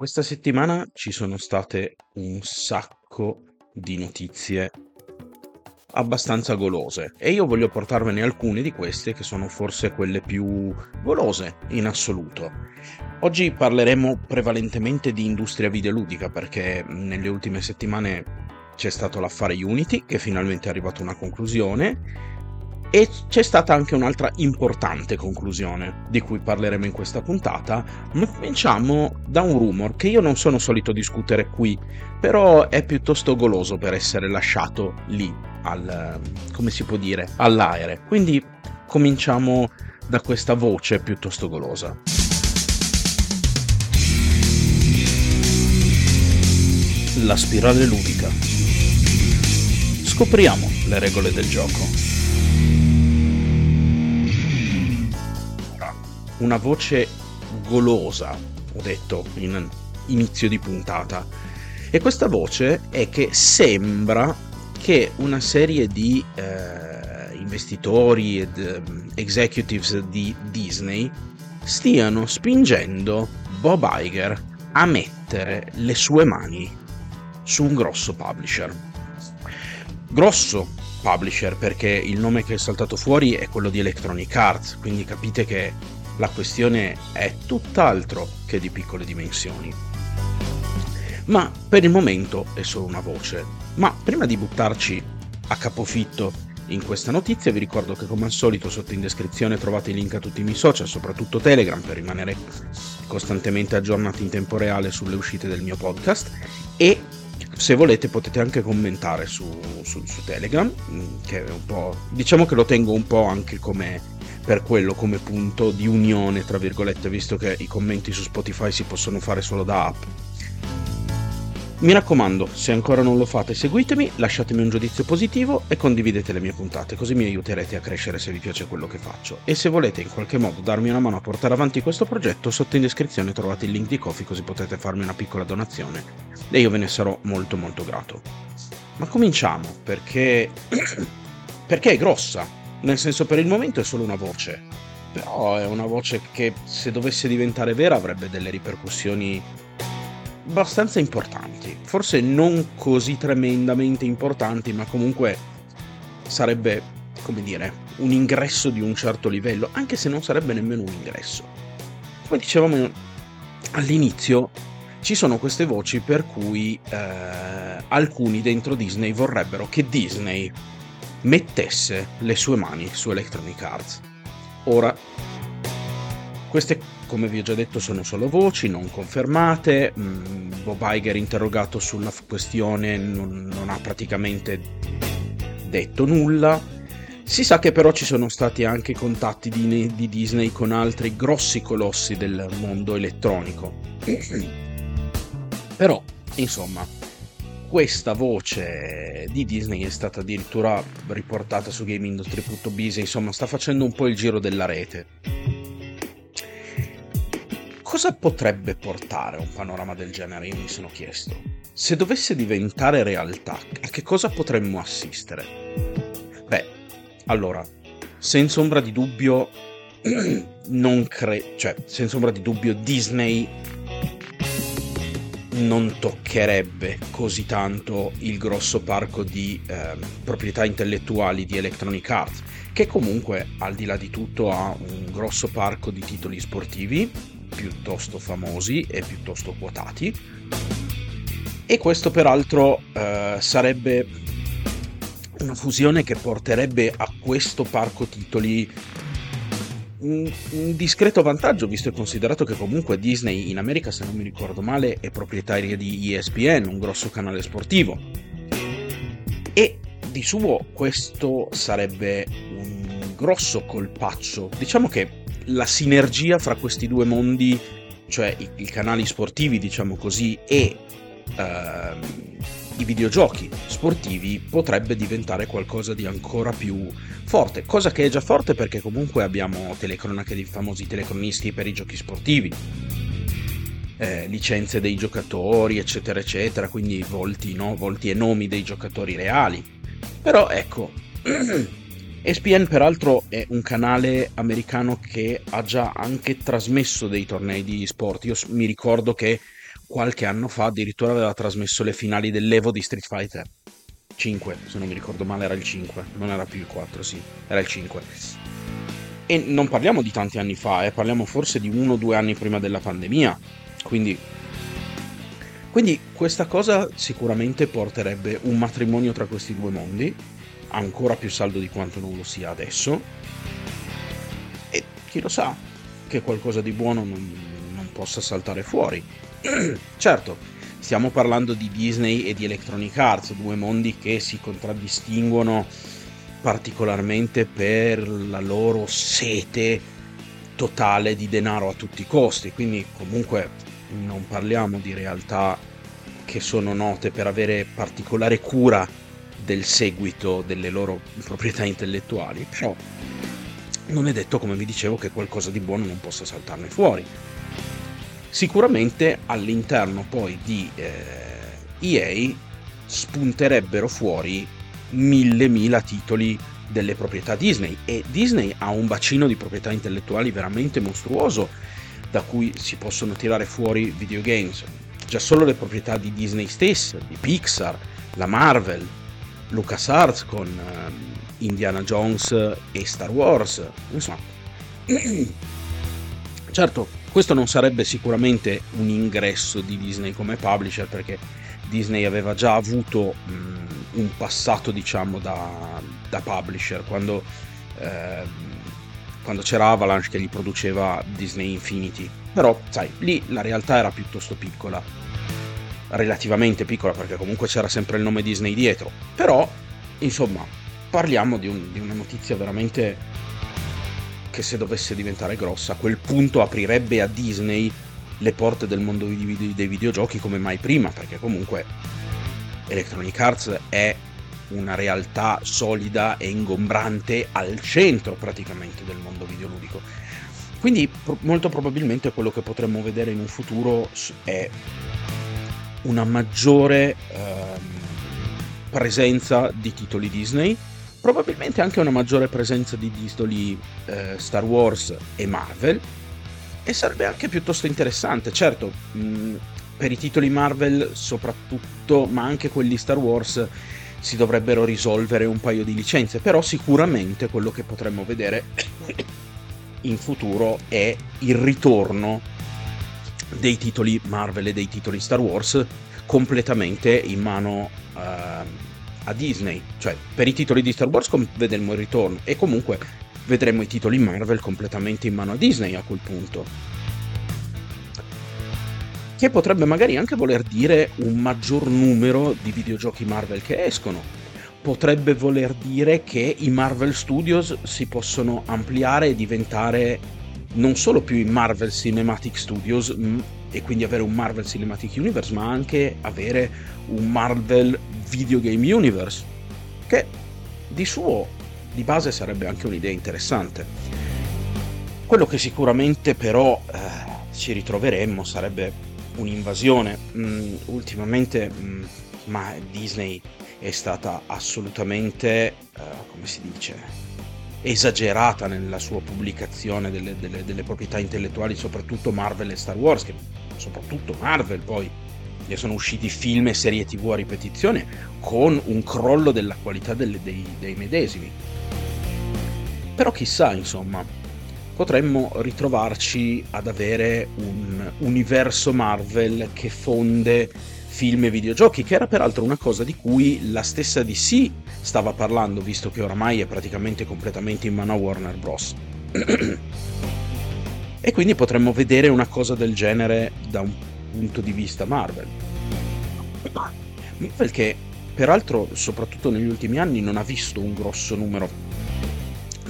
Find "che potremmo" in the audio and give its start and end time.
432.30-432.82, 457.50-458.04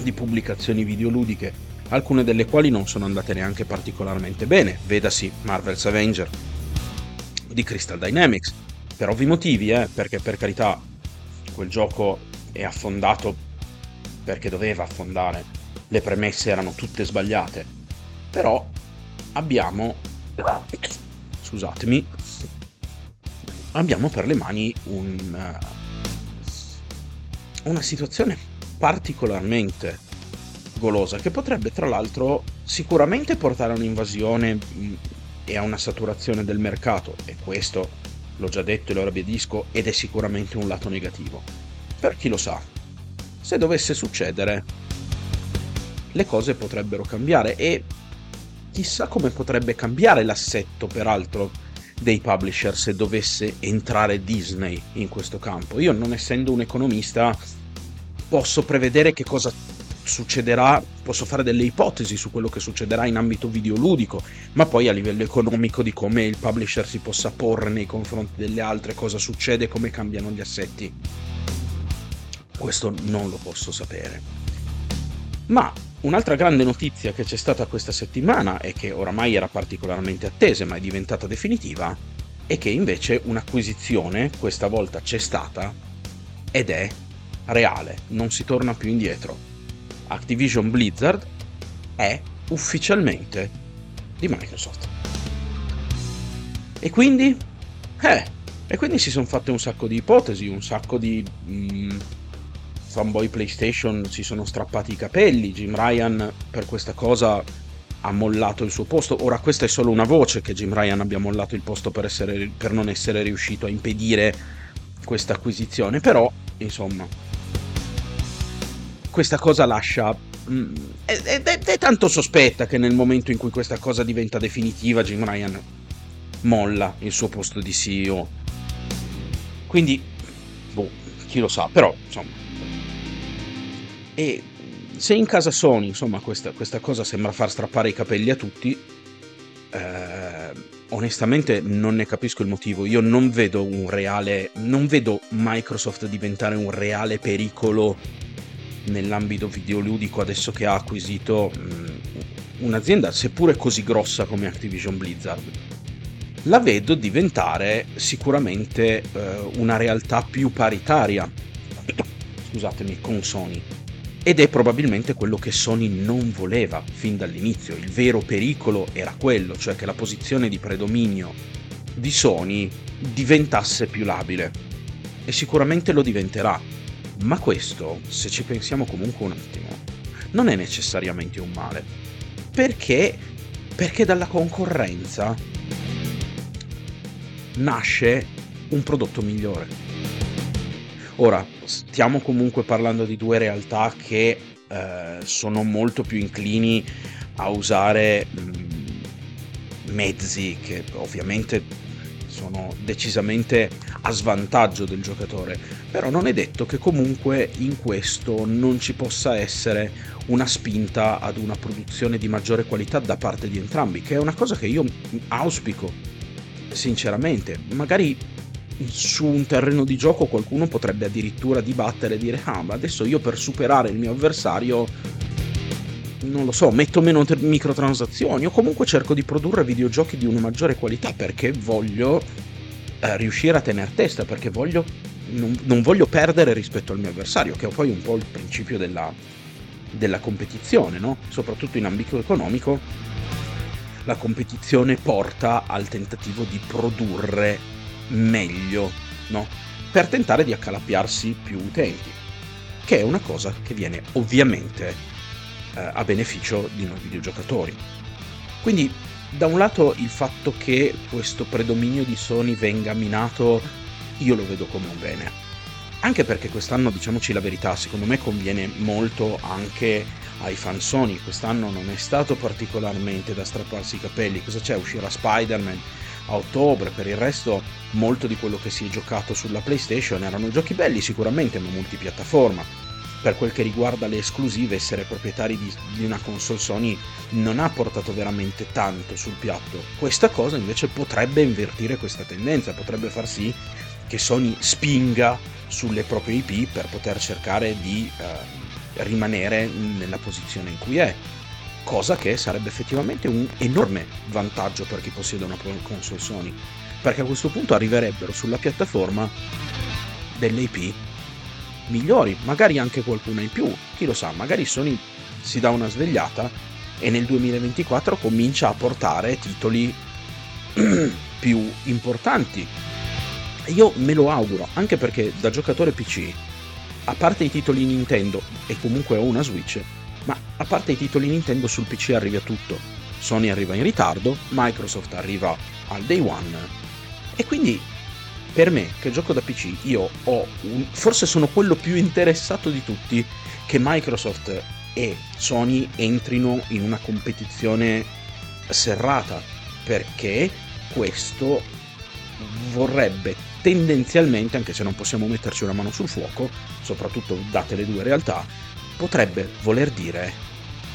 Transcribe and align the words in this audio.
di 0.02 0.12
pubblicazioni 0.12 0.84
videoludiche 0.84 1.68
alcune 1.88 2.22
delle 2.22 2.44
quali 2.44 2.68
non 2.68 2.86
sono 2.86 3.06
andate 3.06 3.34
neanche 3.34 3.64
particolarmente 3.64 4.46
bene, 4.46 4.78
vedasi 4.86 5.32
Marvel's 5.42 5.86
Avenger 5.86 6.49
di 7.52 7.62
Crystal 7.62 7.98
Dynamics, 7.98 8.52
per 8.96 9.08
ovvi 9.08 9.26
motivi, 9.26 9.70
eh, 9.70 9.88
perché 9.92 10.20
per 10.20 10.36
carità 10.36 10.80
quel 11.54 11.68
gioco 11.68 12.18
è 12.52 12.64
affondato 12.64 13.34
perché 14.24 14.48
doveva 14.48 14.84
affondare, 14.84 15.44
le 15.88 16.00
premesse 16.00 16.50
erano 16.50 16.72
tutte 16.72 17.04
sbagliate, 17.04 17.64
però 18.30 18.64
abbiamo, 19.32 19.96
scusatemi, 21.42 22.06
abbiamo 23.72 24.08
per 24.08 24.26
le 24.26 24.34
mani 24.34 24.74
un, 24.84 25.58
una 27.64 27.82
situazione 27.82 28.36
particolarmente 28.78 29.98
golosa, 30.78 31.18
che 31.18 31.30
potrebbe 31.30 31.72
tra 31.72 31.86
l'altro 31.86 32.44
sicuramente 32.62 33.36
portare 33.36 33.72
a 33.72 33.76
un'invasione 33.76 34.54
mm, 34.54 34.94
e 35.50 35.56
a 35.56 35.62
una 35.62 35.76
saturazione 35.76 36.44
del 36.44 36.58
mercato, 36.58 37.16
e 37.24 37.36
questo 37.42 37.88
l'ho 38.36 38.48
già 38.48 38.62
detto 38.62 38.92
e 38.92 38.94
lo 38.94 39.04
ribadisco, 39.04 39.66
ed 39.72 39.88
è 39.88 39.92
sicuramente 39.92 40.56
un 40.56 40.68
lato 40.68 40.88
negativo. 40.88 41.42
Per 41.98 42.16
chi 42.16 42.28
lo 42.28 42.36
sa, 42.36 42.60
se 43.40 43.58
dovesse 43.58 43.92
succedere, 43.92 44.64
le 46.12 46.24
cose 46.24 46.54
potrebbero 46.54 47.02
cambiare 47.02 47.56
e 47.56 47.82
chissà 48.70 49.08
come 49.08 49.30
potrebbe 49.30 49.74
cambiare 49.74 50.22
l'assetto, 50.22 50.86
peraltro, 50.86 51.50
dei 52.00 52.20
publisher 52.20 52.76
se 52.76 52.94
dovesse 52.94 53.56
entrare 53.58 54.24
Disney 54.24 54.80
in 54.94 55.08
questo 55.08 55.38
campo. 55.38 55.80
Io, 55.80 55.92
non 55.92 56.12
essendo 56.12 56.52
un 56.52 56.60
economista, 56.60 57.36
posso 58.28 58.62
prevedere 58.62 59.12
che 59.12 59.24
cosa 59.24 59.52
succederà, 60.02 60.82
posso 61.02 61.24
fare 61.24 61.42
delle 61.42 61.62
ipotesi 61.62 62.16
su 62.16 62.30
quello 62.30 62.48
che 62.48 62.60
succederà 62.60 63.06
in 63.06 63.16
ambito 63.16 63.48
videoludico, 63.48 64.22
ma 64.52 64.66
poi 64.66 64.88
a 64.88 64.92
livello 64.92 65.22
economico 65.22 65.82
di 65.82 65.92
come 65.92 66.24
il 66.24 66.36
publisher 66.36 66.86
si 66.86 66.98
possa 66.98 67.30
porre 67.30 67.70
nei 67.70 67.86
confronti 67.86 68.32
delle 68.36 68.60
altre, 68.60 68.94
cosa 68.94 69.18
succede, 69.18 69.68
come 69.68 69.90
cambiano 69.90 70.30
gli 70.30 70.40
assetti. 70.40 70.92
Questo 72.58 72.94
non 73.04 73.30
lo 73.30 73.38
posso 73.42 73.72
sapere. 73.72 74.20
Ma 75.46 75.72
Un'altra 76.02 76.34
grande 76.34 76.64
notizia 76.64 77.12
che 77.12 77.24
c'è 77.24 77.36
stata 77.36 77.66
questa 77.66 77.92
settimana 77.92 78.58
e 78.58 78.72
che 78.72 78.90
oramai 78.90 79.34
era 79.34 79.48
particolarmente 79.48 80.24
attesa 80.24 80.64
ma 80.64 80.76
è 80.76 80.80
diventata 80.80 81.26
definitiva 81.26 81.94
è 82.46 82.56
che 82.56 82.70
invece 82.70 83.20
un'acquisizione 83.22 84.30
questa 84.38 84.66
volta 84.66 85.02
c'è 85.02 85.18
stata 85.18 85.72
ed 86.50 86.70
è 86.70 86.88
reale, 87.44 87.98
non 88.08 88.30
si 88.30 88.44
torna 88.44 88.74
più 88.74 88.88
indietro. 88.88 89.49
Activision 90.10 90.70
Blizzard 90.70 91.24
è 91.94 92.20
ufficialmente 92.50 93.50
di 94.18 94.28
Microsoft. 94.28 94.88
E 96.78 96.90
quindi? 96.90 97.36
Eh, 98.00 98.24
e 98.66 98.76
quindi 98.76 98.98
si 98.98 99.10
sono 99.10 99.26
fatte 99.26 99.50
un 99.50 99.58
sacco 99.58 99.86
di 99.86 99.96
ipotesi, 99.96 100.46
un 100.46 100.62
sacco 100.62 100.98
di... 100.98 101.24
Mm, 101.48 101.98
fanboy 102.90 103.28
PlayStation 103.28 104.04
si 104.10 104.24
sono 104.24 104.44
strappati 104.44 104.92
i 104.92 104.96
capelli, 104.96 105.52
Jim 105.52 105.76
Ryan 105.76 106.32
per 106.50 106.66
questa 106.66 106.92
cosa 106.92 107.40
ha 108.00 108.12
mollato 108.12 108.64
il 108.64 108.72
suo 108.72 108.82
posto. 108.82 109.24
Ora 109.24 109.38
questa 109.38 109.64
è 109.64 109.68
solo 109.68 109.92
una 109.92 110.02
voce 110.02 110.40
che 110.40 110.54
Jim 110.54 110.74
Ryan 110.74 111.00
abbia 111.00 111.18
mollato 111.18 111.54
il 111.54 111.60
posto 111.62 111.92
per, 111.92 112.04
essere, 112.04 112.50
per 112.56 112.72
non 112.72 112.88
essere 112.88 113.22
riuscito 113.22 113.66
a 113.66 113.68
impedire 113.68 114.34
questa 115.04 115.34
acquisizione, 115.34 116.00
però 116.00 116.30
insomma 116.58 117.06
questa 119.10 119.38
cosa 119.38 119.66
lascia... 119.66 120.16
Mm, 120.50 120.74
è, 121.04 121.20
è, 121.22 121.42
è, 121.42 121.78
tanto 121.78 122.08
sospetta 122.08 122.66
che 122.66 122.78
nel 122.78 122.94
momento 122.94 123.30
in 123.30 123.36
cui 123.36 123.50
questa 123.50 123.78
cosa 123.78 124.02
diventa 124.02 124.38
definitiva 124.38 125.02
Jim 125.02 125.24
Ryan 125.24 125.60
molla 126.42 126.94
il 126.98 127.12
suo 127.12 127.28
posto 127.28 127.60
di 127.60 127.72
CEO. 127.72 128.28
Quindi, 129.66 130.02
boh, 130.72 130.88
chi 131.26 131.38
lo 131.38 131.48
sa, 131.48 131.68
però 131.70 131.94
insomma 132.06 132.40
e 134.20 134.42
se 134.96 135.14
in 135.14 135.24
casa 135.24 135.50
Sony, 135.50 135.86
insomma, 135.86 136.20
questa, 136.20 136.50
questa 136.50 136.78
cosa 136.78 137.04
sembra 137.04 137.32
far 137.32 137.50
strappare 137.50 137.88
i 137.88 137.94
capelli 137.94 138.28
a 138.28 138.36
tutti, 138.36 138.78
eh, 139.70 140.50
onestamente 140.90 141.62
non 141.62 141.94
ne 141.94 142.04
capisco 142.04 142.42
il 142.42 142.48
motivo. 142.48 142.84
Io 142.84 143.00
non 143.00 143.30
vedo 143.30 143.64
un 143.64 143.88
reale. 143.88 144.50
Non 144.56 144.86
vedo 144.86 145.20
Microsoft 145.30 146.04
diventare 146.06 146.54
un 146.54 146.70
reale 146.70 147.18
pericolo 147.18 147.96
nell'ambito 148.84 149.48
videoludico 149.48 150.20
adesso 150.20 150.52
che 150.52 150.66
ha 150.66 150.74
acquisito 150.74 151.50
mm, 151.56 151.86
un'azienda, 152.60 153.10
seppure 153.12 153.56
così 153.56 153.82
grossa 153.82 154.24
come 154.24 154.46
Activision 154.46 154.96
Blizzard. 154.96 155.42
La 156.44 156.58
vedo 156.58 156.94
diventare 156.94 157.86
sicuramente 157.96 159.02
eh, 159.02 159.50
una 159.56 159.76
realtà 159.76 160.22
più 160.22 160.52
paritaria. 160.52 161.30
Scusatemi, 162.50 162.98
con 163.00 163.22
Sony 163.22 163.60
ed 164.22 164.38
è 164.38 164.48
probabilmente 164.48 165.14
quello 165.14 165.36
che 165.36 165.50
Sony 165.50 165.88
non 165.88 166.30
voleva 166.30 166.82
fin 166.84 167.16
dall'inizio. 167.16 167.74
Il 167.74 167.90
vero 167.90 168.20
pericolo 168.20 168.86
era 168.92 169.14
quello, 169.18 169.56
cioè 169.56 169.76
che 169.76 169.86
la 169.86 169.94
posizione 169.94 170.48
di 170.48 170.58
predominio 170.58 171.32
di 171.94 172.10
Sony 172.10 172.70
diventasse 172.98 173.86
più 173.86 174.04
labile. 174.04 174.52
E 175.24 175.32
sicuramente 175.32 175.92
lo 175.92 176.02
diventerà. 176.02 176.60
Ma 177.22 177.38
questo, 177.38 178.00
se 178.08 178.30
ci 178.30 178.44
pensiamo 178.44 178.84
comunque 178.86 179.26
un 179.26 179.32
attimo, 179.32 179.68
non 180.32 180.48
è 180.48 180.56
necessariamente 180.56 181.40
un 181.40 181.50
male. 181.52 181.84
Perché? 182.52 183.16
Perché 183.74 184.04
dalla 184.04 184.26
concorrenza 184.26 185.34
nasce 187.56 188.26
un 188.68 188.82
prodotto 188.82 189.22
migliore. 189.22 189.66
Ora, 191.16 191.44
stiamo 191.64 192.20
comunque 192.20 192.62
parlando 192.62 193.04
di 193.04 193.16
due 193.16 193.38
realtà 193.38 193.92
che 193.94 194.38
eh, 194.66 195.18
sono 195.22 195.62
molto 195.62 196.02
più 196.02 196.18
inclini 196.18 196.82
a 197.36 197.48
usare 197.50 198.26
mh, 198.30 198.40
mm, 198.40 198.54
mezzi 199.92 200.56
che 200.62 200.84
ovviamente 200.94 201.62
sono 202.40 202.72
decisamente 202.82 203.68
a 204.00 204.10
svantaggio 204.10 204.86
del 204.86 205.02
giocatore, 205.02 205.58
però 205.90 206.08
non 206.08 206.26
è 206.26 206.32
detto 206.32 206.64
che 206.64 206.78
comunque 206.78 207.50
in 207.58 207.78
questo 207.78 208.46
non 208.46 208.80
ci 208.80 208.94
possa 208.94 209.36
essere 209.36 209.92
una 210.26 210.46
spinta 210.46 211.20
ad 211.20 211.36
una 211.36 211.54
produzione 211.54 212.16
di 212.16 212.28
maggiore 212.28 212.64
qualità 212.64 212.98
da 212.98 213.18
parte 213.18 213.48
di 213.48 213.58
entrambi, 213.58 214.00
che 214.00 214.14
è 214.14 214.18
una 214.18 214.34
cosa 214.34 214.56
che 214.56 214.66
io 214.66 214.84
auspico 215.28 215.92
sinceramente. 216.72 217.58
Magari 217.72 218.16
su 218.86 219.26
un 219.26 219.44
terreno 219.44 219.84
di 219.84 219.98
gioco 219.98 220.24
qualcuno 220.24 220.66
potrebbe 220.66 221.04
addirittura 221.04 221.60
dibattere 221.60 222.14
e 222.14 222.18
dire 222.18 222.40
ah 222.44 222.62
ma 222.62 222.72
adesso 222.72 223.04
io 223.04 223.18
per 223.18 223.36
superare 223.36 223.90
il 223.90 223.98
mio 223.98 224.12
avversario 224.12 224.86
non 226.22 226.44
lo 226.44 226.52
so, 226.52 226.70
metto 226.70 227.00
meno 227.00 227.24
ter- 227.24 227.40
microtransazioni 227.40 228.46
o 228.46 228.50
comunque 228.50 228.86
cerco 228.86 229.14
di 229.14 229.22
produrre 229.22 229.64
videogiochi 229.64 230.16
di 230.16 230.26
una 230.26 230.40
maggiore 230.40 230.76
qualità 230.76 231.12
perché 231.14 231.52
voglio 231.52 232.22
eh, 233.00 233.16
riuscire 233.16 233.56
a 233.56 233.60
tenere 233.60 233.92
testa, 233.94 234.24
perché 234.24 234.50
voglio, 234.50 234.84
non, 235.30 235.56
non, 235.64 235.82
voglio 235.82 236.06
perdere 236.06 236.52
rispetto 236.52 236.92
al 236.92 236.98
mio 236.98 237.08
avversario, 237.08 237.54
che 237.54 237.66
è 237.66 237.72
poi 237.72 237.90
un 237.90 238.02
po' 238.02 238.16
il 238.16 238.24
principio 238.30 238.76
della, 238.76 239.12
della 239.90 240.18
competizione, 240.18 240.98
no? 240.98 241.16
soprattutto 241.28 241.78
in 241.78 241.86
ambito 241.86 242.18
economico. 242.18 243.08
La 244.04 244.16
competizione 244.16 244.96
porta 244.96 245.64
al 245.66 245.88
tentativo 245.88 246.44
di 246.44 246.58
produrre 246.66 247.58
meglio, 248.08 248.90
no? 249.28 249.46
Per 249.92 250.06
tentare 250.06 250.42
di 250.42 250.52
accalappiarsi 250.52 251.36
più 251.42 251.58
utenti, 251.58 252.10
che 252.84 253.00
è 253.00 253.02
una 253.02 253.18
cosa 253.18 253.52
che 253.62 253.74
viene 253.74 254.02
ovviamente 254.12 255.09
eh, 255.74 255.90
a 255.92 256.04
beneficio 256.04 256.68
di 256.74 256.86
noi 256.86 256.98
videogiocatori. 256.98 257.74
Quindi, 258.62 258.92
da 259.30 259.46
un 259.46 259.58
lato, 259.58 259.94
il 259.98 260.08
fatto 260.08 260.52
che 260.58 260.94
questo 261.08 261.44
predominio 261.44 262.04
di 262.04 262.16
Sony 262.16 262.54
venga 262.54 262.92
minato, 262.94 263.60
io 264.18 264.34
lo 264.34 264.46
vedo 264.46 264.66
come 264.66 264.86
un 264.86 264.98
bene. 264.98 265.30
Anche 266.00 266.24
perché 266.24 266.48
quest'anno, 266.48 266.90
diciamoci 266.90 267.32
la 267.32 267.40
verità, 267.40 267.76
secondo 267.76 268.06
me 268.06 268.18
conviene 268.18 268.70
molto 268.76 269.38
anche 269.42 270.04
ai 270.42 270.54
fan 270.54 270.80
Sony. 270.80 271.18
Quest'anno 271.22 271.70
non 271.70 271.90
è 271.90 271.96
stato 271.96 272.36
particolarmente 272.36 273.34
da 273.34 273.44
strapparsi 273.44 273.96
i 273.96 274.00
capelli. 274.00 274.42
Cosa 274.42 274.60
c'è? 274.60 274.76
Uscirà 274.76 275.10
Spider-Man, 275.10 275.78
a 276.26 276.34
ottobre, 276.36 276.90
per 276.90 277.06
il 277.06 277.16
resto 277.16 277.62
molto 277.92 278.26
di 278.26 278.36
quello 278.36 278.58
che 278.62 278.70
si 278.70 278.86
è 278.86 278.88
giocato 278.88 279.34
sulla 279.34 279.60
PlayStation 279.60 280.22
erano 280.24 280.48
giochi 280.48 280.74
belli 280.74 281.00
sicuramente, 281.00 281.58
ma 281.58 281.68
multipiattaforma. 281.70 282.89
Per 283.22 283.36
quel 283.36 283.52
che 283.52 283.62
riguarda 283.62 284.06
le 284.06 284.18
esclusive, 284.18 284.76
essere 284.76 285.04
proprietari 285.04 285.58
di, 285.58 285.72
di 285.94 286.04
una 286.04 286.18
console 286.18 286.58
Sony 286.58 286.98
non 287.30 287.58
ha 287.58 287.68
portato 287.68 288.14
veramente 288.14 288.66
tanto 288.72 289.14
sul 289.16 289.34
piatto. 289.38 289.82
Questa 289.98 290.30
cosa 290.30 290.56
invece 290.56 290.88
potrebbe 290.88 291.42
invertire 291.42 291.96
questa 291.96 292.24
tendenza, 292.24 292.72
potrebbe 292.72 293.10
far 293.10 293.28
sì 293.28 293.52
che 294.06 294.18
Sony 294.18 294.56
spinga 294.58 295.38
sulle 295.68 296.02
proprie 296.02 296.42
IP 296.44 296.70
per 296.72 296.86
poter 296.88 297.20
cercare 297.20 297.76
di 297.80 298.10
eh, 298.18 299.04
rimanere 299.04 299.66
nella 299.66 300.18
posizione 300.18 300.70
in 300.70 300.78
cui 300.78 300.96
è 300.96 301.14
cosa 301.84 302.16
che 302.16 302.36
sarebbe 302.36 302.68
effettivamente 302.68 303.28
un 303.28 303.46
enorme 303.58 304.06
vantaggio 304.26 304.84
per 304.84 305.00
chi 305.00 305.10
possiede 305.10 305.44
una 305.44 305.56
console 305.82 306.20
Sony, 306.20 306.54
perché 307.00 307.20
a 307.20 307.24
questo 307.24 307.48
punto 307.48 307.74
arriverebbero 307.74 308.32
sulla 308.32 308.58
piattaforma 308.58 309.28
delle 310.38 310.62
IP 310.62 310.94
migliori, 311.90 312.36
magari 312.44 312.78
anche 312.78 313.02
qualcuna 313.02 313.40
in 313.40 313.50
più, 313.50 313.72
chi 313.96 314.06
lo 314.06 314.14
sa, 314.14 314.32
magari 314.32 314.64
Sony 314.64 314.98
si 315.40 315.60
dà 315.60 315.70
una 315.70 315.88
svegliata 315.88 316.50
e 316.98 317.10
nel 317.10 317.24
2024 317.24 318.16
comincia 318.16 318.68
a 318.68 318.74
portare 318.74 319.38
titoli 319.38 319.92
più 321.40 321.70
importanti. 321.84 322.66
Io 323.66 323.92
me 323.96 324.14
lo 324.14 324.30
auguro, 324.30 324.68
anche 324.74 324.96
perché 324.96 325.32
da 325.38 325.50
giocatore 325.50 325.92
PC, 325.92 326.32
a 327.04 327.14
parte 327.14 327.44
i 327.44 327.50
titoli 327.50 327.84
Nintendo 327.84 328.42
e 328.66 328.76
comunque 328.80 329.16
ho 329.16 329.22
una 329.22 329.42
Switch, 329.42 329.80
ma 330.24 330.36
a 330.56 330.64
parte 330.64 330.92
i 330.92 330.96
titoli 330.96 331.28
Nintendo 331.28 331.66
sul 331.66 331.84
PC 331.84 332.10
arriva 332.10 332.40
tutto. 332.40 332.78
Sony 333.18 333.50
arriva 333.50 333.74
in 333.74 333.82
ritardo, 333.82 334.36
Microsoft 334.48 335.14
arriva 335.14 335.56
al 335.88 336.02
day 336.02 336.20
one 336.20 336.78
e 337.36 337.44
quindi 337.46 337.80
per 338.52 338.70
me 338.70 338.88
che 339.00 339.10
gioco 339.10 339.32
da 339.32 339.40
PC 339.40 339.72
io 339.82 340.08
ho 340.24 340.46
un, 340.62 340.84
forse 340.90 341.26
sono 341.26 341.46
quello 341.46 341.74
più 341.74 341.94
interessato 341.96 342.70
di 342.70 342.82
tutti 342.84 343.24
che 343.66 343.78
Microsoft 343.80 344.62
e 344.94 345.16
Sony 345.36 345.88
entrino 345.96 346.60
in 346.68 346.82
una 346.82 346.98
competizione 346.98 348.04
serrata 348.68 349.40
perché 349.84 350.50
questo 350.92 351.62
vorrebbe 352.72 353.34
tendenzialmente, 353.62 354.56
anche 354.56 354.72
se 354.72 354.82
non 354.82 354.94
possiamo 354.94 355.26
metterci 355.26 355.64
una 355.64 355.72
mano 355.72 355.90
sul 355.90 356.08
fuoco, 356.08 356.48
soprattutto 356.82 357.38
date 357.50 357.76
le 357.76 357.86
due 357.86 358.02
realtà, 358.02 358.44
potrebbe 358.96 359.48
voler 359.62 359.90
dire 359.90 360.32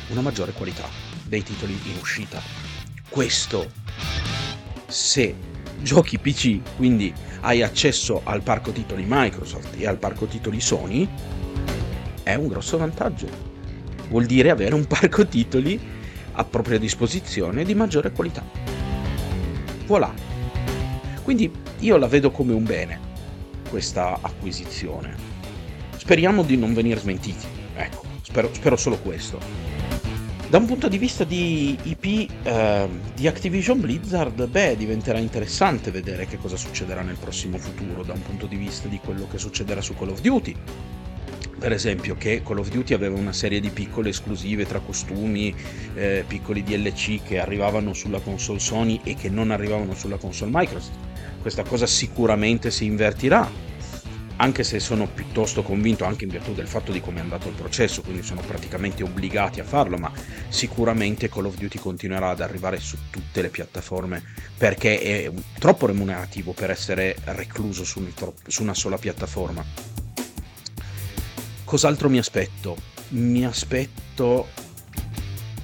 una 0.10 0.22
maggiore 0.22 0.52
qualità 0.52 0.88
dei 1.24 1.44
titoli 1.44 1.80
in 1.86 1.98
uscita. 2.00 2.42
Questo, 3.10 3.72
se 4.88 5.36
giochi 5.86 6.18
PC, 6.18 6.62
quindi 6.78 7.14
hai 7.42 7.62
accesso 7.62 8.22
al 8.24 8.42
parco 8.42 8.72
titoli 8.72 9.06
Microsoft 9.08 9.76
e 9.78 9.86
al 9.86 9.98
parco 9.98 10.26
titoli 10.26 10.60
Sony, 10.60 11.08
è 12.24 12.34
un 12.34 12.48
grosso 12.48 12.80
vantaggio. 12.80 13.28
Vuol 14.10 14.26
dire 14.26 14.50
avere 14.50 14.74
un 14.74 14.86
parco 14.88 15.28
titoli 15.28 15.80
a 16.32 16.44
propria 16.44 16.80
disposizione 16.80 17.64
di 17.64 17.76
maggiore 17.76 18.12
qualità. 18.12 18.44
Voilà. 19.86 20.12
Quindi 21.22 21.52
io 21.80 21.98
la 21.98 22.08
vedo 22.08 22.32
come 22.32 22.54
un 22.54 22.64
bene, 22.64 23.00
questa 23.70 24.18
acquisizione. 24.20 25.16
Speriamo 25.98 26.42
di 26.42 26.58
non 26.58 26.74
venire 26.74 27.00
smentiti. 27.00 27.46
Ecco, 27.76 28.06
spero, 28.24 28.50
spero 28.52 28.76
solo 28.76 28.98
questo. 28.98 29.75
Da 30.48 30.60
un 30.60 30.68
punto 30.68 30.88
di 30.88 31.00
vista 31.00 31.24
di 31.24 31.76
IP 31.84 32.30
eh, 32.44 32.88
di 33.16 33.28
Activision 33.28 33.82
Blizzard, 33.82 34.48
beh, 34.48 34.78
diventerà 34.78 35.18
interessante 35.18 35.90
vedere 35.90 36.28
che 36.28 36.38
cosa 36.38 36.56
succederà 36.56 37.02
nel 37.02 37.18
prossimo 37.18 37.58
futuro, 37.58 38.04
da 38.04 38.14
un 38.14 38.22
punto 38.22 38.46
di 38.46 38.56
vista 38.56 38.88
di 38.88 39.00
quello 39.04 39.28
che 39.28 39.40
succederà 39.40 39.82
su 39.82 39.96
Call 39.96 40.10
of 40.10 40.22
Duty. 40.22 40.56
Per 41.58 41.72
esempio, 41.72 42.16
che 42.16 42.44
Call 42.46 42.60
of 42.60 42.70
Duty 42.70 42.94
aveva 42.94 43.18
una 43.18 43.34
serie 43.34 43.60
di 43.60 43.70
piccole 43.70 44.10
esclusive 44.10 44.68
tra 44.68 44.80
costumi, 44.80 45.54
eh, 45.96 46.24
piccoli 46.28 46.62
DLC 46.64 47.24
che 47.24 47.40
arrivavano 47.40 47.94
sulla 47.94 48.20
console 48.20 48.60
Sony 48.60 49.02
e 49.04 49.16
che 49.16 49.30
non 49.30 49.50
arrivavano 49.50 49.96
sulla 49.96 50.18
console 50.18 50.52
Microsoft. 50.54 50.98
Questa 51.42 51.64
cosa 51.64 51.88
sicuramente 51.88 52.70
si 52.70 52.86
invertirà 52.86 53.65
anche 54.38 54.64
se 54.64 54.80
sono 54.80 55.08
piuttosto 55.08 55.64
convinto 55.64 56.04
anche 56.04 56.26
in 56.26 56.30
virtù 56.30 56.54
del 56.54 56.68
fatto 56.68 56.92
di 56.92 57.00
come 57.00 57.20
è 57.20 57.22
andato 57.22 57.48
il 57.48 57.54
processo, 57.54 58.02
quindi 58.02 58.24
sono 58.24 58.42
praticamente 58.42 59.04
obbligati 59.04 59.60
a 59.60 59.64
farlo, 59.64 59.98
ma 59.98 60.12
sicuramente 60.50 61.30
Call 61.30 61.46
of 61.46 61.58
Duty 61.58 61.80
continuerà 61.80 62.30
ad 62.30 62.42
arrivare 62.42 62.80
su 62.80 62.98
tutte 63.10 63.42
le 63.42 63.50
piattaforme 63.50 64.24
perché 64.58 65.00
è 65.00 65.32
troppo 65.60 65.86
remunerativo 65.86 66.54
per 66.54 66.70
essere 66.70 67.16
recluso 67.26 67.84
su, 67.84 68.06
una 68.60 68.74
sola 68.74 68.98
piattaforma. 68.98 69.64
Cos'altro 71.64 72.10
mi 72.10 72.18
aspetto? 72.18 72.78
Mi 73.10 73.46
aspetto 73.46 74.64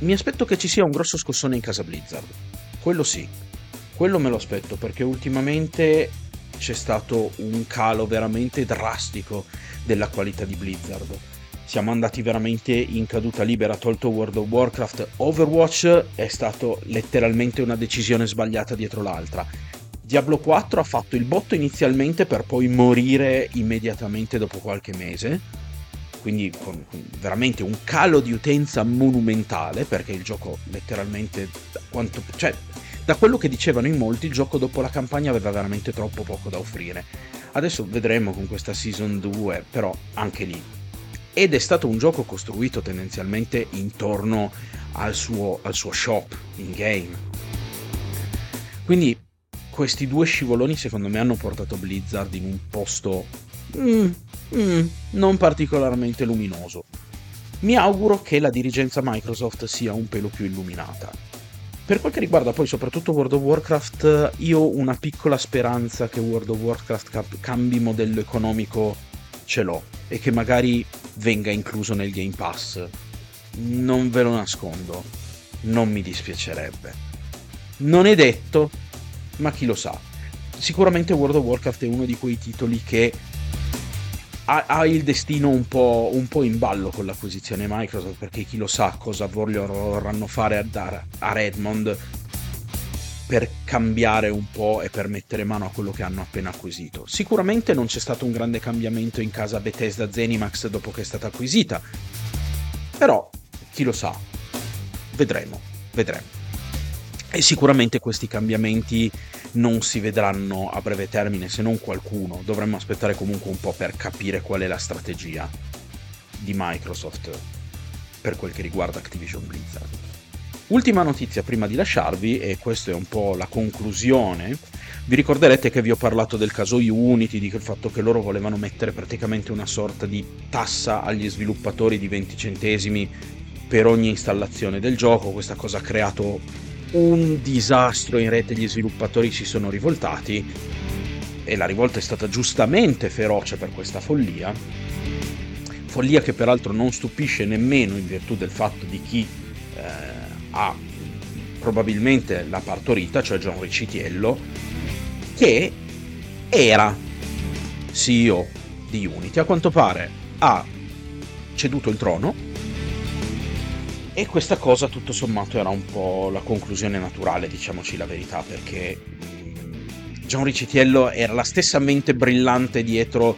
mi 0.01 0.13
aspetto 0.13 0.45
che 0.45 0.57
ci 0.57 0.67
sia 0.67 0.83
un 0.83 0.89
grosso 0.89 1.15
scossone 1.15 1.55
in 1.55 1.61
casa 1.61 1.83
Blizzard. 1.83 2.25
Quello 2.81 3.03
sì. 3.03 3.27
Quello 3.95 4.17
me 4.17 4.29
lo 4.29 4.37
aspetto 4.37 4.75
perché 4.75 5.03
ultimamente 5.03 6.09
c'è 6.61 6.73
stato 6.73 7.31
un 7.37 7.65
calo 7.65 8.05
veramente 8.05 8.65
drastico 8.65 9.45
della 9.83 10.09
qualità 10.09 10.45
di 10.45 10.53
Blizzard. 10.53 11.17
Siamo 11.65 11.89
andati 11.89 12.21
veramente 12.21 12.71
in 12.71 13.07
caduta 13.07 13.41
libera, 13.41 13.75
tolto 13.75 14.09
World 14.09 14.35
of 14.35 14.47
Warcraft. 14.47 15.07
Overwatch 15.15 16.05
è 16.13 16.27
stato 16.27 16.79
letteralmente 16.83 17.63
una 17.63 17.75
decisione 17.75 18.27
sbagliata 18.27 18.75
dietro 18.75 19.01
l'altra. 19.01 19.43
Diablo 19.99 20.37
4 20.37 20.81
ha 20.81 20.83
fatto 20.83 21.15
il 21.15 21.23
botto 21.23 21.55
inizialmente 21.55 22.27
per 22.27 22.43
poi 22.43 22.67
morire 22.67 23.49
immediatamente 23.53 24.37
dopo 24.37 24.59
qualche 24.59 24.93
mese. 24.95 25.39
Quindi 26.21 26.51
con, 26.63 26.85
con 26.87 27.03
veramente 27.19 27.63
un 27.63 27.75
calo 27.83 28.19
di 28.19 28.33
utenza 28.33 28.83
monumentale 28.83 29.85
perché 29.85 30.11
il 30.11 30.21
gioco 30.21 30.59
letteralmente 30.65 31.49
quanto, 31.89 32.21
cioè, 32.35 32.53
da 33.03 33.15
quello 33.15 33.37
che 33.37 33.49
dicevano 33.49 33.87
in 33.87 33.97
molti, 33.97 34.27
il 34.27 34.33
gioco 34.33 34.57
dopo 34.57 34.81
la 34.81 34.89
campagna 34.89 35.31
aveva 35.31 35.51
veramente 35.51 35.91
troppo 35.91 36.23
poco 36.23 36.49
da 36.49 36.59
offrire. 36.59 37.03
Adesso 37.53 37.85
vedremo 37.87 38.31
con 38.31 38.47
questa 38.47 38.73
Season 38.73 39.19
2, 39.19 39.65
però 39.69 39.93
anche 40.13 40.45
lì. 40.45 40.61
Ed 41.33 41.53
è 41.53 41.59
stato 41.59 41.87
un 41.87 41.97
gioco 41.97 42.23
costruito 42.23 42.81
tendenzialmente 42.81 43.67
intorno 43.71 44.51
al 44.93 45.15
suo, 45.15 45.59
al 45.63 45.73
suo 45.73 45.91
shop 45.91 46.37
in 46.57 46.71
game. 46.73 47.09
Quindi 48.85 49.17
questi 49.69 50.07
due 50.07 50.25
scivoloni 50.25 50.75
secondo 50.75 51.07
me 51.07 51.17
hanno 51.17 51.35
portato 51.35 51.77
Blizzard 51.77 52.33
in 52.33 52.43
un 52.43 52.59
posto 52.69 53.25
mm, 53.77 54.11
mm, 54.55 54.87
non 55.11 55.37
particolarmente 55.37 56.25
luminoso. 56.25 56.83
Mi 57.61 57.75
auguro 57.75 58.21
che 58.21 58.39
la 58.39 58.49
dirigenza 58.49 59.01
Microsoft 59.03 59.65
sia 59.65 59.93
un 59.93 60.07
pelo 60.09 60.27
più 60.27 60.45
illuminata 60.45 61.30
per 61.85 61.99
quel 61.99 62.11
che 62.11 62.19
riguarda 62.19 62.53
poi 62.53 62.67
soprattutto 62.67 63.11
World 63.11 63.33
of 63.33 63.41
Warcraft, 63.41 64.31
io 64.37 64.59
ho 64.59 64.75
una 64.75 64.95
piccola 64.95 65.37
speranza 65.37 66.07
che 66.07 66.19
World 66.19 66.49
of 66.49 66.59
Warcraft 66.59 67.39
cambi 67.39 67.79
modello 67.79 68.19
economico 68.19 68.95
ce 69.45 69.63
l'ho 69.63 69.83
e 70.07 70.19
che 70.19 70.31
magari 70.31 70.85
venga 71.15 71.51
incluso 71.51 71.93
nel 71.93 72.11
Game 72.11 72.33
Pass. 72.35 72.81
Non 73.57 74.09
ve 74.09 74.23
lo 74.23 74.33
nascondo, 74.33 75.03
non 75.61 75.91
mi 75.91 76.01
dispiacerebbe. 76.01 76.93
Non 77.77 78.05
è 78.05 78.15
detto, 78.15 78.69
ma 79.37 79.51
chi 79.51 79.65
lo 79.65 79.75
sa. 79.75 79.97
Sicuramente 80.57 81.13
World 81.13 81.35
of 81.35 81.43
Warcraft 81.43 81.83
è 81.83 81.87
uno 81.87 82.05
di 82.05 82.15
quei 82.15 82.37
titoli 82.37 82.81
che 82.83 83.11
ha, 84.53 84.85
il 84.85 85.03
destino 85.03 85.47
un 85.49 85.65
po', 85.67 86.09
un 86.11 86.27
po', 86.27 86.43
in 86.43 86.57
ballo 86.57 86.89
con 86.89 87.05
l'acquisizione 87.05 87.67
Microsoft 87.69 88.17
perché 88.17 88.43
chi 88.43 88.57
lo 88.57 88.67
sa 88.67 88.95
cosa 88.97 89.25
vorranno 89.27 90.27
fare 90.27 90.57
a, 90.57 91.03
a 91.19 91.31
Redmond 91.31 91.97
per 93.27 93.49
cambiare 93.63 94.27
un 94.27 94.45
po' 94.51 94.81
e 94.81 94.89
per 94.89 95.07
mettere 95.07 95.45
mano 95.45 95.65
a 95.65 95.69
quello 95.69 95.91
che 95.91 96.03
hanno 96.03 96.19
appena 96.19 96.49
acquisito. 96.49 97.05
Sicuramente 97.07 97.73
non 97.73 97.85
c'è 97.85 97.99
stato 97.99 98.25
un 98.25 98.33
grande 98.33 98.59
cambiamento 98.59 99.21
in 99.21 99.31
casa 99.31 99.61
Bethesda 99.61 100.11
Zenimax 100.11 100.67
dopo 100.67 100.91
che 100.91 101.01
è 101.01 101.05
stata 101.05 101.27
acquisita, 101.27 101.81
però 102.97 103.29
chi 103.71 103.83
lo 103.83 103.93
sa, 103.93 104.13
vedremo, 105.15 105.61
vedremo. 105.93 106.39
E 107.29 107.41
sicuramente 107.41 107.99
questi 107.99 108.27
cambiamenti 108.27 109.09
non 109.53 109.81
si 109.81 109.99
vedranno 109.99 110.69
a 110.69 110.81
breve 110.81 111.09
termine, 111.09 111.49
se 111.49 111.61
non 111.61 111.79
qualcuno. 111.79 112.41
Dovremmo 112.45 112.77
aspettare 112.77 113.15
comunque 113.15 113.49
un 113.49 113.59
po' 113.59 113.73
per 113.73 113.95
capire 113.95 114.41
qual 114.41 114.61
è 114.61 114.67
la 114.67 114.77
strategia 114.77 115.49
di 116.39 116.53
Microsoft 116.55 117.29
per 118.21 118.35
quel 118.37 118.51
che 118.51 118.61
riguarda 118.61 118.99
Activision 118.99 119.45
Blizzard. 119.45 119.89
Ultima 120.67 121.03
notizia 121.03 121.43
prima 121.43 121.67
di 121.67 121.75
lasciarvi, 121.75 122.39
e 122.39 122.57
questa 122.57 122.91
è 122.91 122.93
un 122.93 123.03
po' 123.03 123.35
la 123.35 123.47
conclusione, 123.47 124.57
vi 125.05 125.15
ricorderete 125.15 125.69
che 125.69 125.81
vi 125.81 125.91
ho 125.91 125.97
parlato 125.97 126.37
del 126.37 126.53
caso 126.53 126.77
Unity, 126.77 127.39
di 127.39 127.49
quel 127.49 127.61
fatto 127.61 127.91
che 127.91 128.01
loro 128.01 128.21
volevano 128.21 128.55
mettere 128.55 128.93
praticamente 128.93 129.51
una 129.51 129.65
sorta 129.65 130.05
di 130.05 130.25
tassa 130.49 131.01
agli 131.01 131.29
sviluppatori 131.29 131.99
di 131.99 132.07
20 132.07 132.37
centesimi 132.37 133.09
per 133.67 133.87
ogni 133.87 134.09
installazione 134.09 134.79
del 134.79 134.95
gioco, 134.95 135.31
questa 135.31 135.55
cosa 135.55 135.79
ha 135.79 135.81
creato 135.81 136.39
un 136.91 137.41
disastro 137.41 138.17
in 138.17 138.29
rete, 138.29 138.53
gli 138.53 138.67
sviluppatori 138.67 139.31
si 139.31 139.45
sono 139.45 139.69
rivoltati 139.69 140.45
e 141.43 141.55
la 141.55 141.65
rivolta 141.65 141.99
è 141.99 142.01
stata 142.01 142.27
giustamente 142.27 143.09
feroce 143.09 143.57
per 143.57 143.71
questa 143.71 143.99
follia, 143.99 144.53
follia 145.85 146.21
che 146.21 146.33
peraltro 146.33 146.73
non 146.73 146.91
stupisce 146.91 147.45
nemmeno 147.45 147.95
in 147.95 148.07
virtù 148.07 148.35
del 148.35 148.49
fatto 148.49 148.85
di 148.85 149.01
chi 149.01 149.27
eh, 149.75 149.81
ha 150.51 150.75
probabilmente 151.59 152.45
la 152.49 152.59
partorita, 152.59 153.21
cioè 153.21 153.37
John 153.37 153.59
Riccitiello, 153.61 154.37
che 155.35 155.71
era 156.49 156.95
CEO 157.91 158.47
di 158.89 159.05
Unity. 159.05 159.39
A 159.39 159.43
quanto 159.43 159.69
pare 159.69 160.09
ha 160.39 160.65
ceduto 161.53 161.89
il 161.89 161.97
trono 161.97 162.50
e 164.13 164.25
questa 164.25 164.57
cosa 164.57 164.87
tutto 164.87 165.13
sommato 165.13 165.57
era 165.57 165.69
un 165.69 165.85
po' 165.85 166.29
la 166.31 166.41
conclusione 166.41 166.99
naturale, 166.99 167.47
diciamoci 167.47 167.95
la 167.95 168.05
verità, 168.05 168.43
perché 168.45 168.99
John 170.25 170.43
Riccitiello 170.43 171.11
era 171.11 171.33
la 171.33 171.43
stessa 171.43 171.79
mente 171.79 172.13
brillante 172.13 172.83
dietro 172.83 173.37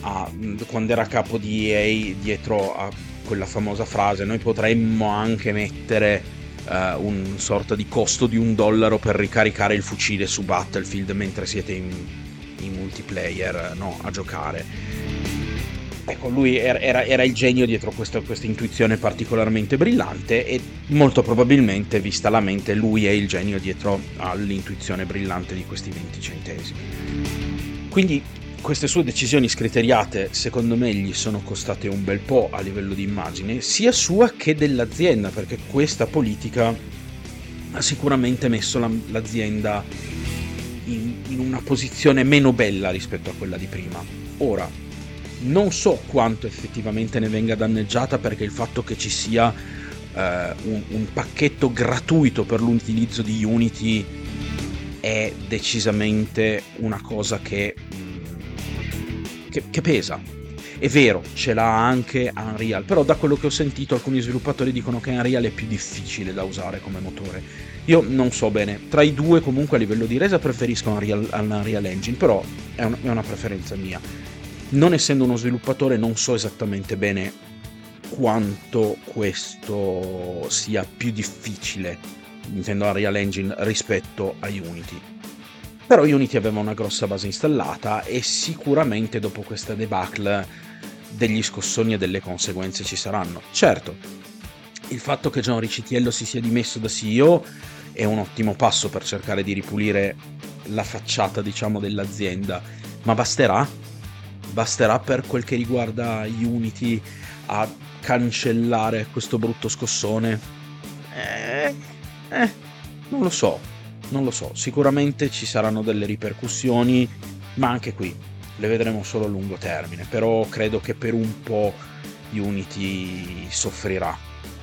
a 0.00 0.30
quando 0.66 0.92
era 0.92 1.06
capo 1.06 1.38
di 1.38 1.70
EA, 1.70 2.14
dietro 2.20 2.76
a 2.76 2.90
quella 3.24 3.46
famosa 3.46 3.84
frase, 3.84 4.24
noi 4.24 4.38
potremmo 4.38 5.08
anche 5.08 5.52
mettere 5.52 6.22
uh, 6.66 7.04
un 7.04 7.34
sorta 7.38 7.74
di 7.74 7.86
costo 7.88 8.26
di 8.26 8.36
un 8.36 8.54
dollaro 8.54 8.98
per 8.98 9.16
ricaricare 9.16 9.74
il 9.74 9.82
fucile 9.82 10.26
su 10.26 10.42
Battlefield 10.42 11.10
mentre 11.10 11.46
siete 11.46 11.72
in, 11.72 11.90
in 12.60 12.74
multiplayer 12.74 13.72
no, 13.76 13.98
a 14.02 14.10
giocare 14.10 14.64
Ecco, 16.06 16.28
lui 16.28 16.56
era, 16.56 16.78
era, 16.78 17.04
era 17.04 17.22
il 17.22 17.32
genio 17.32 17.64
dietro 17.64 17.90
questa, 17.90 18.20
questa, 18.20 18.44
intuizione 18.46 18.98
particolarmente 18.98 19.78
brillante 19.78 20.46
e 20.46 20.60
molto 20.88 21.22
probabilmente, 21.22 21.98
vista 22.00 22.28
la 22.28 22.40
mente, 22.40 22.74
lui 22.74 23.06
è 23.06 23.10
il 23.10 23.26
genio 23.26 23.58
dietro 23.58 23.98
all'intuizione 24.16 25.06
brillante 25.06 25.54
di 25.54 25.64
questi 25.64 25.90
20 25.90 26.20
centesimi. 26.20 26.78
Quindi 27.88 28.22
queste 28.60 28.86
sue 28.86 29.02
decisioni 29.02 29.48
scriteriate, 29.48 30.28
secondo 30.32 30.76
me, 30.76 30.92
gli 30.94 31.12
sono 31.14 31.40
costate 31.42 31.88
un 31.88 32.04
bel 32.04 32.18
po' 32.18 32.48
a 32.50 32.60
livello 32.60 32.92
di 32.92 33.02
immagine, 33.02 33.62
sia 33.62 33.92
sua 33.92 34.32
che 34.36 34.54
dell'azienda, 34.54 35.30
perché 35.30 35.58
questa 35.66 36.06
politica 36.06 36.74
ha 37.72 37.80
sicuramente 37.80 38.48
messo 38.48 38.78
la, 38.78 38.90
l'azienda 39.10 39.84
in, 40.84 41.14
in 41.28 41.38
una 41.38 41.60
posizione 41.64 42.24
meno 42.24 42.52
bella 42.52 42.90
rispetto 42.90 43.30
a 43.30 43.34
quella 43.36 43.56
di 43.56 43.66
prima. 43.66 44.02
Ora, 44.38 44.68
non 45.40 45.72
so 45.72 46.00
quanto 46.06 46.46
effettivamente 46.46 47.18
ne 47.20 47.28
venga 47.28 47.54
danneggiata 47.54 48.18
perché 48.18 48.44
il 48.44 48.50
fatto 48.50 48.82
che 48.82 48.96
ci 48.96 49.10
sia 49.10 49.48
uh, 49.48 50.18
un, 50.18 50.82
un, 50.88 51.06
pacchetto 51.12 51.72
gratuito 51.72 52.44
per 52.44 52.60
l'utilizzo 52.60 53.22
di 53.22 53.44
Unity 53.44 54.04
è 55.00 55.32
decisamente 55.48 56.62
una 56.76 57.00
cosa 57.00 57.40
che, 57.40 57.74
mm, 57.94 59.24
che, 59.50 59.64
che 59.70 59.80
pesa. 59.80 60.42
È 60.76 60.88
vero, 60.88 61.22
ce 61.34 61.54
l'ha 61.54 61.86
anche 61.86 62.32
Unreal, 62.34 62.84
però 62.84 63.04
da 63.04 63.14
quello 63.14 63.36
che 63.36 63.46
ho 63.46 63.50
sentito 63.50 63.94
alcuni 63.94 64.20
sviluppatori 64.20 64.72
dicono 64.72 65.00
che 65.00 65.10
Unreal 65.10 65.44
è 65.44 65.50
più 65.50 65.66
difficile 65.66 66.32
da 66.32 66.42
usare 66.42 66.80
come 66.80 67.00
motore. 67.00 67.42
Io 67.86 68.04
non 68.06 68.32
so 68.32 68.50
bene, 68.50 68.88
tra 68.88 69.02
i 69.02 69.14
due 69.14 69.40
comunque 69.40 69.76
a 69.76 69.80
livello 69.80 70.06
di 70.06 70.18
resa 70.18 70.38
preferisco 70.38 70.90
Unreal, 70.90 71.28
Unreal 71.32 71.84
Engine, 71.84 72.16
però 72.16 72.42
è, 72.74 72.82
un, 72.82 72.96
è 73.02 73.08
una 73.08 73.22
preferenza 73.22 73.76
mia 73.76 74.00
non 74.74 74.92
essendo 74.92 75.24
uno 75.24 75.36
sviluppatore 75.36 75.96
non 75.96 76.16
so 76.16 76.34
esattamente 76.34 76.96
bene 76.96 77.32
quanto 78.10 78.96
questo 79.04 80.46
sia 80.48 80.84
più 80.84 81.10
difficile 81.10 81.98
intendo 82.52 82.84
Unreal 82.84 83.16
Engine 83.16 83.54
rispetto 83.58 84.36
a 84.40 84.48
Unity. 84.48 85.00
Però 85.86 86.02
Unity 86.02 86.36
aveva 86.36 86.60
una 86.60 86.74
grossa 86.74 87.06
base 87.06 87.26
installata 87.26 88.04
e 88.04 88.22
sicuramente 88.22 89.18
dopo 89.18 89.42
questa 89.42 89.74
debacle 89.74 90.46
degli 91.10 91.42
scossoni 91.42 91.94
e 91.94 91.98
delle 91.98 92.20
conseguenze 92.20 92.84
ci 92.84 92.96
saranno. 92.96 93.42
Certo 93.50 94.22
il 94.88 95.00
fatto 95.00 95.30
che 95.30 95.40
John 95.40 95.60
Ricciello 95.60 96.10
si 96.10 96.26
sia 96.26 96.40
dimesso 96.40 96.78
da 96.78 96.88
CEO 96.88 97.44
è 97.92 98.04
un 98.04 98.18
ottimo 98.18 98.54
passo 98.54 98.90
per 98.90 99.04
cercare 99.04 99.42
di 99.42 99.52
ripulire 99.52 100.14
la 100.66 100.82
facciata 100.82 101.40
diciamo 101.40 101.80
dell'azienda 101.80 102.62
ma 103.02 103.14
basterà 103.14 103.66
basterà 104.54 105.00
per 105.00 105.26
quel 105.26 105.44
che 105.44 105.56
riguarda 105.56 106.24
Unity 106.26 107.02
a 107.46 107.68
cancellare 108.00 109.08
questo 109.10 109.36
brutto 109.36 109.68
scossone? 109.68 110.40
Eh, 111.12 111.74
eh, 112.30 112.52
non 113.08 113.20
lo 113.20 113.30
so, 113.30 113.58
non 114.10 114.24
lo 114.24 114.30
so. 114.30 114.52
Sicuramente 114.54 115.28
ci 115.30 115.44
saranno 115.44 115.82
delle 115.82 116.06
ripercussioni, 116.06 117.06
ma 117.54 117.68
anche 117.68 117.92
qui 117.94 118.16
le 118.56 118.68
vedremo 118.68 119.02
solo 119.02 119.26
a 119.26 119.28
lungo 119.28 119.56
termine. 119.56 120.06
Però 120.08 120.46
credo 120.48 120.80
che 120.80 120.94
per 120.94 121.12
un 121.12 121.42
po' 121.42 121.74
Unity 122.30 123.48
soffrirà 123.50 124.16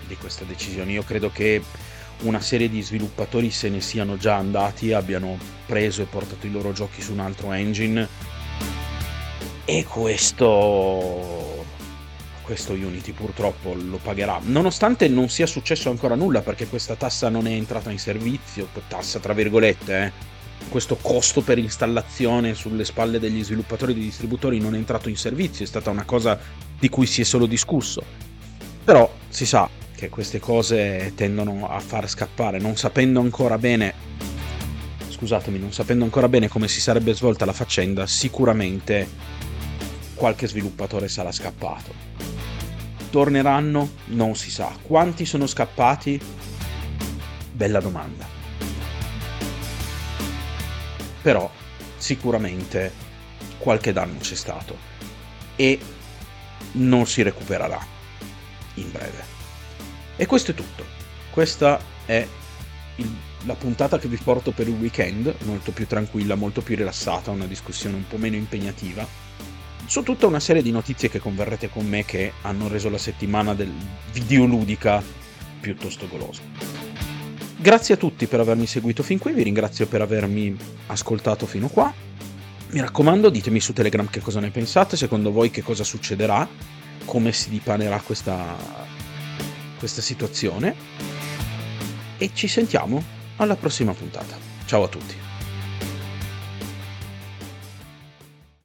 di 0.07 0.15
questa 0.15 0.45
decisione. 0.45 0.93
Io 0.93 1.03
credo 1.03 1.29
che 1.31 1.61
una 2.21 2.39
serie 2.39 2.69
di 2.69 2.81
sviluppatori 2.81 3.51
se 3.51 3.67
ne 3.67 3.81
siano 3.81 4.15
già 4.15 4.35
andati, 4.35 4.93
abbiano 4.93 5.37
preso 5.65 6.01
e 6.01 6.05
portato 6.05 6.45
i 6.45 6.51
loro 6.51 6.71
giochi 6.71 7.01
su 7.01 7.11
un 7.11 7.19
altro 7.19 7.51
engine 7.51 8.07
e 9.65 9.85
questo 9.85 11.59
questo 12.41 12.73
Unity 12.73 13.13
purtroppo 13.13 13.73
lo 13.73 13.97
pagherà 14.01 14.39
nonostante 14.43 15.07
non 15.07 15.29
sia 15.29 15.45
successo 15.45 15.89
ancora 15.89 16.15
nulla 16.15 16.41
perché 16.41 16.67
questa 16.67 16.95
tassa 16.95 17.29
non 17.29 17.47
è 17.47 17.51
entrata 17.51 17.91
in 17.91 17.99
servizio 17.99 18.67
tassa 18.87 19.19
tra 19.19 19.33
virgolette 19.33 20.03
eh. 20.03 20.11
questo 20.67 20.97
costo 20.97 21.41
per 21.41 21.59
installazione 21.59 22.53
sulle 22.53 22.83
spalle 22.83 23.19
degli 23.19 23.43
sviluppatori 23.43 23.91
e 23.91 23.95
dei 23.95 24.03
distributori 24.03 24.59
non 24.59 24.73
è 24.73 24.77
entrato 24.77 25.07
in 25.07 25.15
servizio 25.15 25.63
è 25.63 25.67
stata 25.67 25.89
una 25.89 26.03
cosa 26.03 26.37
di 26.77 26.89
cui 26.89 27.05
si 27.05 27.21
è 27.21 27.23
solo 27.23 27.45
discusso 27.45 28.03
però 28.83 29.09
si 29.29 29.45
sa 29.45 29.69
che 29.95 30.09
queste 30.09 30.39
cose 30.39 31.13
tendono 31.15 31.69
a 31.69 31.79
far 31.79 32.09
scappare 32.09 32.57
non 32.57 32.75
sapendo 32.75 33.19
ancora 33.21 33.57
bene 33.57 33.93
scusatemi 35.07 35.59
non 35.59 35.71
sapendo 35.71 36.03
ancora 36.03 36.27
bene 36.27 36.47
come 36.47 36.67
si 36.67 36.81
sarebbe 36.81 37.13
svolta 37.13 37.45
la 37.45 37.53
faccenda 37.53 38.07
sicuramente 38.07 39.07
qualche 40.21 40.47
sviluppatore 40.47 41.07
sarà 41.07 41.31
scappato. 41.31 41.91
Torneranno? 43.09 43.89
Non 44.09 44.35
si 44.35 44.51
sa. 44.51 44.71
Quanti 44.79 45.25
sono 45.25 45.47
scappati? 45.47 46.21
Bella 47.51 47.79
domanda. 47.79 48.27
Però 51.23 51.49
sicuramente 51.97 52.93
qualche 53.57 53.91
danno 53.93 54.19
c'è 54.19 54.35
stato 54.35 54.77
e 55.55 55.79
non 56.73 57.07
si 57.07 57.23
recupererà 57.23 57.83
in 58.75 58.91
breve. 58.91 59.23
E 60.17 60.27
questo 60.27 60.51
è 60.51 60.53
tutto. 60.53 60.85
Questa 61.31 61.81
è 62.05 62.27
il, 62.97 63.15
la 63.45 63.55
puntata 63.55 63.97
che 63.97 64.07
vi 64.07 64.17
porto 64.17 64.51
per 64.51 64.67
il 64.67 64.75
weekend, 64.75 65.33
molto 65.45 65.71
più 65.71 65.87
tranquilla, 65.87 66.35
molto 66.35 66.61
più 66.61 66.75
rilassata, 66.75 67.31
una 67.31 67.47
discussione 67.47 67.95
un 67.95 68.05
po' 68.07 68.17
meno 68.17 68.35
impegnativa 68.35 69.20
su 69.91 70.03
tutta 70.03 70.25
una 70.25 70.39
serie 70.39 70.61
di 70.61 70.71
notizie 70.71 71.09
che 71.09 71.19
converrete 71.19 71.67
con 71.67 71.85
me 71.85 72.05
che 72.05 72.31
hanno 72.43 72.69
reso 72.69 72.89
la 72.89 72.97
settimana 72.97 73.53
del 73.53 73.73
videoludica 74.13 75.03
piuttosto 75.59 76.07
golosa. 76.07 76.41
Grazie 77.57 77.95
a 77.95 77.97
tutti 77.97 78.25
per 78.25 78.39
avermi 78.39 78.67
seguito 78.67 79.03
fin 79.03 79.19
qui, 79.19 79.33
vi 79.33 79.43
ringrazio 79.43 79.87
per 79.87 79.99
avermi 79.99 80.55
ascoltato 80.87 81.45
fino 81.45 81.67
qua. 81.67 81.93
Mi 82.69 82.79
raccomando, 82.79 83.29
ditemi 83.29 83.59
su 83.59 83.73
Telegram 83.73 84.09
che 84.09 84.21
cosa 84.21 84.39
ne 84.39 84.49
pensate, 84.49 84.95
secondo 84.95 85.29
voi 85.29 85.51
che 85.51 85.61
cosa 85.61 85.83
succederà, 85.83 86.47
come 87.03 87.33
si 87.33 87.49
dipanerà 87.49 87.99
questa, 87.99 88.55
questa 89.77 90.01
situazione. 90.01 90.73
E 92.17 92.31
ci 92.33 92.47
sentiamo 92.47 93.03
alla 93.35 93.57
prossima 93.57 93.93
puntata. 93.93 94.37
Ciao 94.63 94.83
a 94.83 94.87
tutti. 94.87 95.30